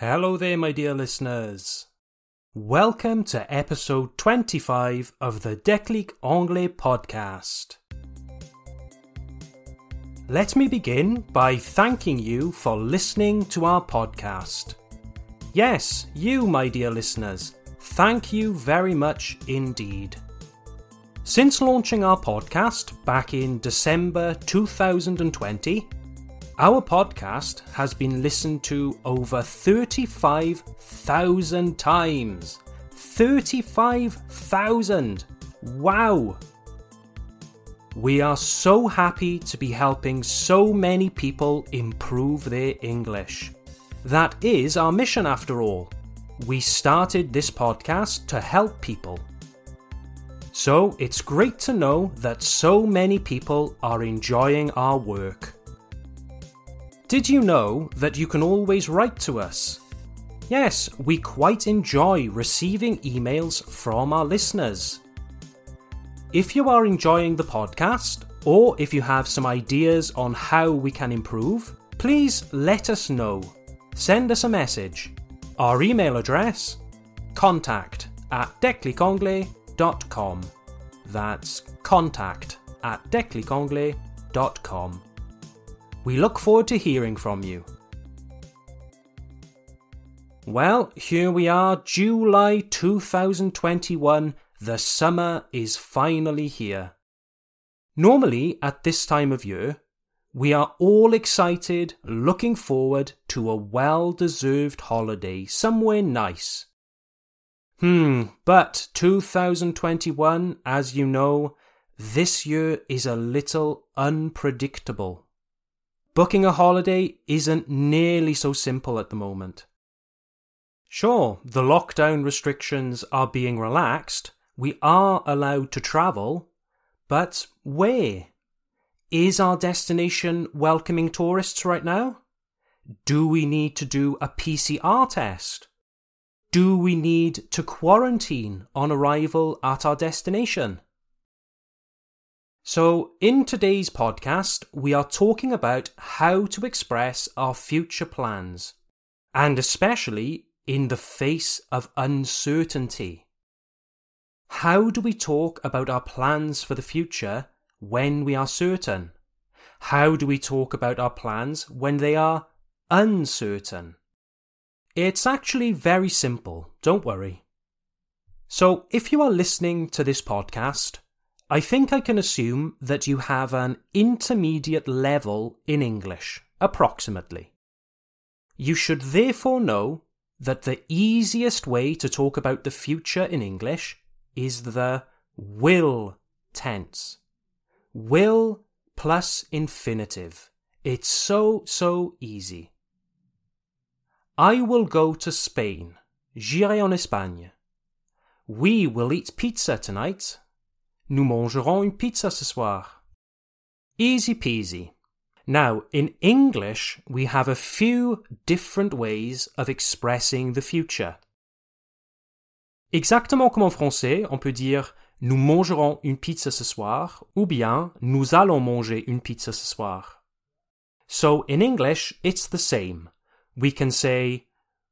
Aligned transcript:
Hello 0.00 0.36
there, 0.36 0.58
my 0.58 0.72
dear 0.72 0.92
listeners. 0.92 1.86
Welcome 2.52 3.24
to 3.32 3.50
episode 3.50 4.18
25 4.18 5.14
of 5.22 5.40
the 5.40 5.56
Déclic 5.56 6.10
Anglais 6.22 6.68
podcast. 6.68 7.78
Let 10.28 10.54
me 10.54 10.68
begin 10.68 11.24
by 11.32 11.56
thanking 11.56 12.18
you 12.18 12.52
for 12.52 12.76
listening 12.76 13.46
to 13.46 13.64
our 13.64 13.82
podcast. 13.82 14.74
Yes, 15.54 16.08
you, 16.14 16.46
my 16.46 16.68
dear 16.68 16.90
listeners, 16.90 17.54
thank 17.80 18.34
you 18.34 18.52
very 18.52 18.94
much 18.94 19.38
indeed. 19.48 20.14
Since 21.24 21.62
launching 21.62 22.04
our 22.04 22.20
podcast 22.20 23.02
back 23.06 23.32
in 23.32 23.60
December 23.60 24.34
2020, 24.44 25.88
our 26.58 26.80
podcast 26.80 27.60
has 27.72 27.92
been 27.92 28.22
listened 28.22 28.62
to 28.62 28.98
over 29.04 29.42
35,000 29.42 31.78
times. 31.78 32.60
35,000! 32.92 35.24
Wow! 35.62 36.38
We 37.94 38.22
are 38.22 38.38
so 38.38 38.88
happy 38.88 39.38
to 39.40 39.58
be 39.58 39.70
helping 39.70 40.22
so 40.22 40.72
many 40.72 41.10
people 41.10 41.66
improve 41.72 42.44
their 42.44 42.72
English. 42.80 43.52
That 44.04 44.34
is 44.42 44.78
our 44.78 44.92
mission 44.92 45.26
after 45.26 45.60
all. 45.60 45.90
We 46.46 46.60
started 46.60 47.32
this 47.32 47.50
podcast 47.50 48.26
to 48.28 48.40
help 48.40 48.80
people. 48.80 49.18
So 50.52 50.96
it's 50.98 51.20
great 51.20 51.58
to 51.60 51.72
know 51.74 52.10
that 52.16 52.42
so 52.42 52.86
many 52.86 53.18
people 53.18 53.76
are 53.82 54.02
enjoying 54.02 54.70
our 54.70 54.96
work. 54.96 55.55
Did 57.08 57.28
you 57.28 57.40
know 57.40 57.88
that 57.96 58.18
you 58.18 58.26
can 58.26 58.42
always 58.42 58.88
write 58.88 59.16
to 59.20 59.38
us? 59.38 59.78
Yes, 60.48 60.90
we 60.98 61.18
quite 61.18 61.68
enjoy 61.68 62.28
receiving 62.30 62.98
emails 62.98 63.64
from 63.64 64.12
our 64.12 64.24
listeners. 64.24 64.98
If 66.32 66.56
you 66.56 66.68
are 66.68 66.84
enjoying 66.84 67.36
the 67.36 67.44
podcast, 67.44 68.24
or 68.44 68.74
if 68.78 68.92
you 68.92 69.02
have 69.02 69.28
some 69.28 69.46
ideas 69.46 70.10
on 70.16 70.34
how 70.34 70.72
we 70.72 70.90
can 70.90 71.12
improve, 71.12 71.76
please 71.96 72.44
let 72.52 72.90
us 72.90 73.08
know. 73.08 73.40
Send 73.94 74.32
us 74.32 74.42
a 74.42 74.48
message. 74.48 75.12
Our 75.60 75.84
email 75.84 76.16
address 76.16 76.78
contact 77.36 78.08
at 78.32 78.50
declicanglais.com. 78.60 80.40
That's 81.06 81.60
contact 81.84 82.58
at 82.82 83.08
declicanglais.com. 83.10 85.02
We 86.06 86.18
look 86.18 86.38
forward 86.38 86.68
to 86.68 86.78
hearing 86.78 87.16
from 87.16 87.42
you. 87.42 87.64
Well, 90.46 90.92
here 90.94 91.32
we 91.32 91.48
are, 91.48 91.82
July 91.84 92.60
2021. 92.60 94.36
The 94.60 94.78
summer 94.78 95.46
is 95.52 95.76
finally 95.76 96.46
here. 96.46 96.92
Normally, 97.96 98.56
at 98.62 98.84
this 98.84 99.04
time 99.04 99.32
of 99.32 99.44
year, 99.44 99.78
we 100.32 100.52
are 100.52 100.76
all 100.78 101.12
excited, 101.12 101.94
looking 102.04 102.54
forward 102.54 103.14
to 103.26 103.50
a 103.50 103.56
well 103.56 104.12
deserved 104.12 104.82
holiday 104.82 105.44
somewhere 105.44 106.02
nice. 106.02 106.66
Hmm, 107.80 108.26
but 108.44 108.86
2021, 108.94 110.58
as 110.64 110.96
you 110.96 111.04
know, 111.04 111.56
this 111.98 112.46
year 112.46 112.82
is 112.88 113.06
a 113.06 113.16
little 113.16 113.88
unpredictable. 113.96 115.25
Booking 116.16 116.46
a 116.46 116.52
holiday 116.52 117.18
isn't 117.26 117.68
nearly 117.68 118.32
so 118.32 118.54
simple 118.54 118.98
at 118.98 119.10
the 119.10 119.16
moment. 119.16 119.66
Sure, 120.88 121.40
the 121.44 121.60
lockdown 121.60 122.24
restrictions 122.24 123.04
are 123.12 123.26
being 123.26 123.58
relaxed, 123.58 124.30
we 124.56 124.78
are 124.80 125.22
allowed 125.26 125.70
to 125.72 125.80
travel, 125.80 126.48
but 127.06 127.46
where? 127.64 128.28
Is 129.10 129.38
our 129.38 129.58
destination 129.58 130.48
welcoming 130.54 131.10
tourists 131.10 131.66
right 131.66 131.84
now? 131.84 132.22
Do 133.04 133.28
we 133.28 133.44
need 133.44 133.76
to 133.76 133.84
do 133.84 134.16
a 134.18 134.28
PCR 134.28 135.06
test? 135.10 135.68
Do 136.50 136.78
we 136.78 136.96
need 136.96 137.50
to 137.50 137.62
quarantine 137.62 138.68
on 138.74 138.90
arrival 138.90 139.58
at 139.62 139.84
our 139.84 139.94
destination? 139.94 140.80
So, 142.68 143.12
in 143.20 143.44
today's 143.44 143.90
podcast, 143.90 144.64
we 144.72 144.92
are 144.92 145.08
talking 145.08 145.52
about 145.52 145.90
how 145.96 146.46
to 146.46 146.66
express 146.66 147.28
our 147.36 147.54
future 147.54 148.04
plans, 148.04 148.74
and 149.32 149.56
especially 149.56 150.46
in 150.66 150.88
the 150.88 150.96
face 150.96 151.60
of 151.70 151.88
uncertainty. 151.96 153.28
How 154.48 154.90
do 154.90 155.00
we 155.00 155.14
talk 155.14 155.60
about 155.62 155.88
our 155.88 156.00
plans 156.00 156.64
for 156.64 156.74
the 156.74 156.82
future 156.82 157.46
when 157.78 158.24
we 158.24 158.34
are 158.34 158.48
certain? 158.48 159.12
How 159.78 160.16
do 160.16 160.26
we 160.26 160.36
talk 160.36 160.74
about 160.74 160.98
our 160.98 161.10
plans 161.10 161.70
when 161.70 161.98
they 161.98 162.16
are 162.16 162.48
uncertain? 162.90 163.94
It's 164.96 165.24
actually 165.24 165.70
very 165.70 166.08
simple, 166.08 166.74
don't 166.82 167.04
worry. 167.04 167.44
So, 168.48 168.86
if 168.90 169.12
you 169.12 169.22
are 169.22 169.30
listening 169.30 169.88
to 169.90 170.02
this 170.02 170.20
podcast, 170.20 170.98
I 171.48 171.60
think 171.60 171.92
I 171.92 172.00
can 172.00 172.18
assume 172.18 172.76
that 172.80 173.06
you 173.06 173.18
have 173.18 173.54
an 173.54 173.76
intermediate 173.94 174.88
level 174.88 175.60
in 175.66 175.80
English, 175.80 176.42
approximately. 176.60 177.52
You 178.56 178.74
should 178.74 179.02
therefore 179.02 179.60
know 179.60 180.02
that 180.40 180.62
the 180.62 180.82
easiest 180.88 181.66
way 181.66 181.94
to 181.94 182.08
talk 182.08 182.36
about 182.36 182.64
the 182.64 182.70
future 182.70 183.24
in 183.24 183.42
English 183.42 183.98
is 184.34 184.62
the 184.62 185.04
will 185.36 186.18
tense. 186.52 187.18
Will 187.92 188.64
plus 188.96 189.44
infinitive. 189.52 190.50
It's 190.82 191.08
so, 191.08 191.62
so 191.66 192.16
easy. 192.20 192.72
I 194.36 194.62
will 194.62 194.84
go 194.84 195.14
to 195.14 195.30
Spain. 195.30 195.94
J'irai 196.36 196.82
en 196.84 196.92
Espagne. 196.92 197.52
We 198.46 198.86
will 198.86 199.12
eat 199.12 199.36
pizza 199.36 199.78
tonight. 199.78 200.38
Nous 201.08 201.24
mangerons 201.24 201.82
une 201.82 201.96
pizza 201.96 202.30
ce 202.30 202.44
soir. 202.44 203.04
Easy 203.98 204.34
peasy. 204.34 204.92
Now, 205.46 205.84
in 205.92 206.10
English, 206.20 207.00
we 207.08 207.26
have 207.26 207.48
a 207.48 207.54
few 207.54 208.24
different 208.46 208.92
ways 208.92 209.48
of 209.56 209.68
expressing 209.68 210.54
the 210.54 210.60
future. 210.60 211.18
Exactement 212.92 213.50
comme 213.50 213.62
en 213.62 213.70
français, 213.70 214.24
on 214.30 214.38
peut 214.38 214.52
dire 214.52 214.94
nous 215.20 215.36
mangerons 215.36 215.98
une 216.02 216.18
pizza 216.18 216.50
ce 216.50 216.64
soir 216.64 217.24
ou 217.36 217.46
bien 217.46 217.92
nous 218.00 218.34
allons 218.34 218.60
manger 218.60 219.04
une 219.06 219.20
pizza 219.20 219.52
ce 219.52 219.66
soir. 219.66 220.24
So 221.06 221.44
in 221.48 221.60
English, 221.60 222.14
it's 222.22 222.48
the 222.48 222.58
same. 222.58 223.10
We 223.56 223.72
can 223.72 223.90
say 223.90 224.46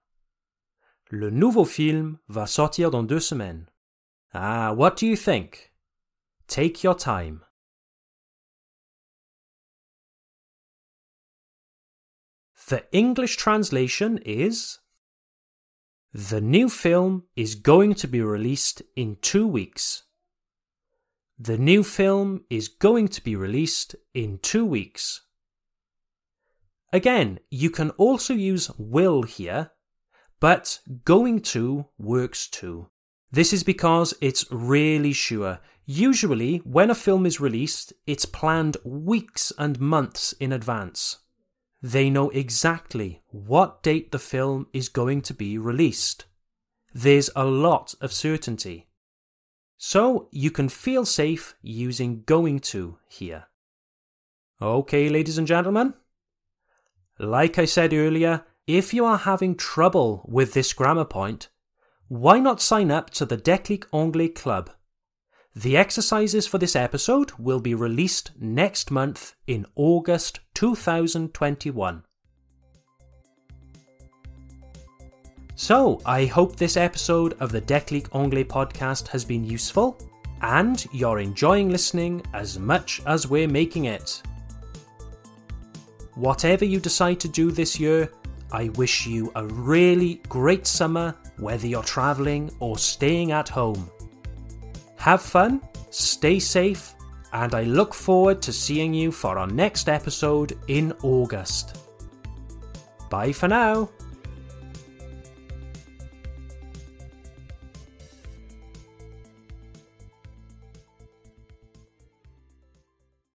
Le 1.12 1.30
nouveau 1.30 1.66
film 1.66 2.18
va 2.28 2.48
sortir 2.48 2.90
dans 2.90 3.04
deux 3.04 3.20
semaines. 3.20 3.68
Ah, 4.34 4.74
what 4.74 4.96
do 4.98 5.06
you 5.06 5.16
think? 5.16 5.72
Take 6.48 6.84
your 6.84 6.96
time. 6.96 7.42
The 12.70 12.86
English 12.94 13.36
translation 13.36 14.20
is 14.20 14.80
The 16.14 16.40
new 16.40 16.70
film 16.70 17.24
is 17.36 17.56
going 17.56 17.96
to 17.96 18.08
be 18.08 18.22
released 18.22 18.82
in 18.96 19.18
two 19.22 19.46
weeks. 19.46 20.04
The 21.38 21.58
new 21.58 21.84
film 21.84 22.46
is 22.50 22.68
going 22.68 23.10
to 23.10 23.24
be 23.24 23.36
released 23.36 23.96
in 24.14 24.38
two 24.38 24.66
weeks. 24.66 25.22
Again, 26.94 27.40
you 27.50 27.70
can 27.70 27.90
also 27.92 28.34
use 28.34 28.70
will 28.78 29.24
here, 29.24 29.72
but 30.40 30.80
going 31.04 31.42
to 31.54 31.88
works 31.98 32.48
too. 32.48 32.90
This 33.32 33.52
is 33.52 33.64
because 33.64 34.14
it's 34.22 34.50
really 34.52 35.12
sure. 35.12 35.60
Usually, 35.86 36.58
when 36.60 36.92
a 36.92 36.96
film 36.96 37.26
is 37.26 37.42
released, 37.42 37.92
it's 38.06 38.26
planned 38.26 38.78
weeks 38.86 39.52
and 39.58 39.80
months 39.80 40.34
in 40.34 40.54
advance. 40.54 41.23
They 41.84 42.10
know 42.10 42.30
exactly 42.30 43.22
what 43.30 43.84
date 43.84 44.14
the 44.14 44.20
film 44.20 44.68
is 44.72 44.88
going 44.88 45.22
to 45.24 45.34
be 45.34 45.58
released. 45.58 46.24
There's 46.94 47.30
a 47.36 47.44
lot 47.44 47.94
of 48.00 48.14
certainty. 48.14 48.88
So 49.78 50.30
you 50.32 50.50
can 50.50 50.70
feel 50.70 51.04
safe 51.04 51.56
using 51.62 52.24
going 52.26 52.62
to 52.72 53.00
here. 53.10 53.48
Okay, 54.62 55.10
ladies 55.10 55.38
and 55.38 55.46
gentlemen. 55.46 55.94
Like 57.20 57.60
I 57.60 57.66
said 57.66 57.94
earlier, 57.94 58.46
if 58.66 58.94
you 58.94 59.04
are 59.04 59.18
having 59.18 59.56
trouble 59.56 60.26
with 60.26 60.54
this 60.54 60.72
grammar 60.72 61.04
point, 61.04 61.50
why 62.08 62.40
not 62.40 62.62
sign 62.62 62.92
up 62.92 63.10
to 63.10 63.26
the 63.26 63.38
Déclic 63.38 63.88
Anglais 63.94 64.30
Club? 64.30 64.70
The 65.56 65.78
exercises 65.78 66.48
for 66.48 66.58
this 66.58 66.76
episode 66.76 67.32
will 67.38 67.60
be 67.60 67.76
released 67.76 68.32
next 68.40 68.90
month 68.90 69.36
in 69.46 69.68
August 69.76 70.40
2021. 70.56 72.04
So, 75.54 76.02
I 76.08 76.26
hope 76.26 76.56
this 76.56 76.76
episode 76.76 77.36
of 77.40 77.52
the 77.52 77.62
Déclic 77.62 78.08
Anglais 78.16 78.46
podcast 78.46 79.08
has 79.10 79.24
been 79.24 79.44
useful, 79.44 80.00
and 80.42 80.84
you're 80.92 81.20
enjoying 81.20 81.70
listening 81.70 82.24
as 82.34 82.58
much 82.58 83.04
as 83.06 83.28
we're 83.28 83.48
making 83.48 83.86
it. 83.86 84.24
Whatever 86.16 86.66
you 86.66 86.80
decide 86.80 87.20
to 87.20 87.28
do 87.28 87.52
this 87.52 87.80
year, 87.80 88.10
I 88.52 88.70
wish 88.70 89.06
you 89.06 89.32
a 89.36 89.46
really 89.46 90.16
great 90.30 90.66
summer, 90.66 91.14
whether 91.38 91.68
you're 91.68 91.84
travelling 91.84 92.50
or 92.60 92.80
staying 92.80 93.32
at 93.32 93.50
home. 93.50 93.92
Have 95.04 95.22
fun, 95.22 95.60
stay 95.90 96.40
safe, 96.40 96.96
and 97.34 97.54
I 97.54 97.64
look 97.64 97.94
forward 97.94 98.42
to 98.44 98.54
seeing 98.54 98.94
you 98.94 99.12
for 99.12 99.38
our 99.38 99.48
next 99.48 99.90
episode 99.90 100.58
in 100.70 100.94
August. 101.04 101.78
Bye 103.10 103.34
for 103.34 103.50
now. 103.50 103.90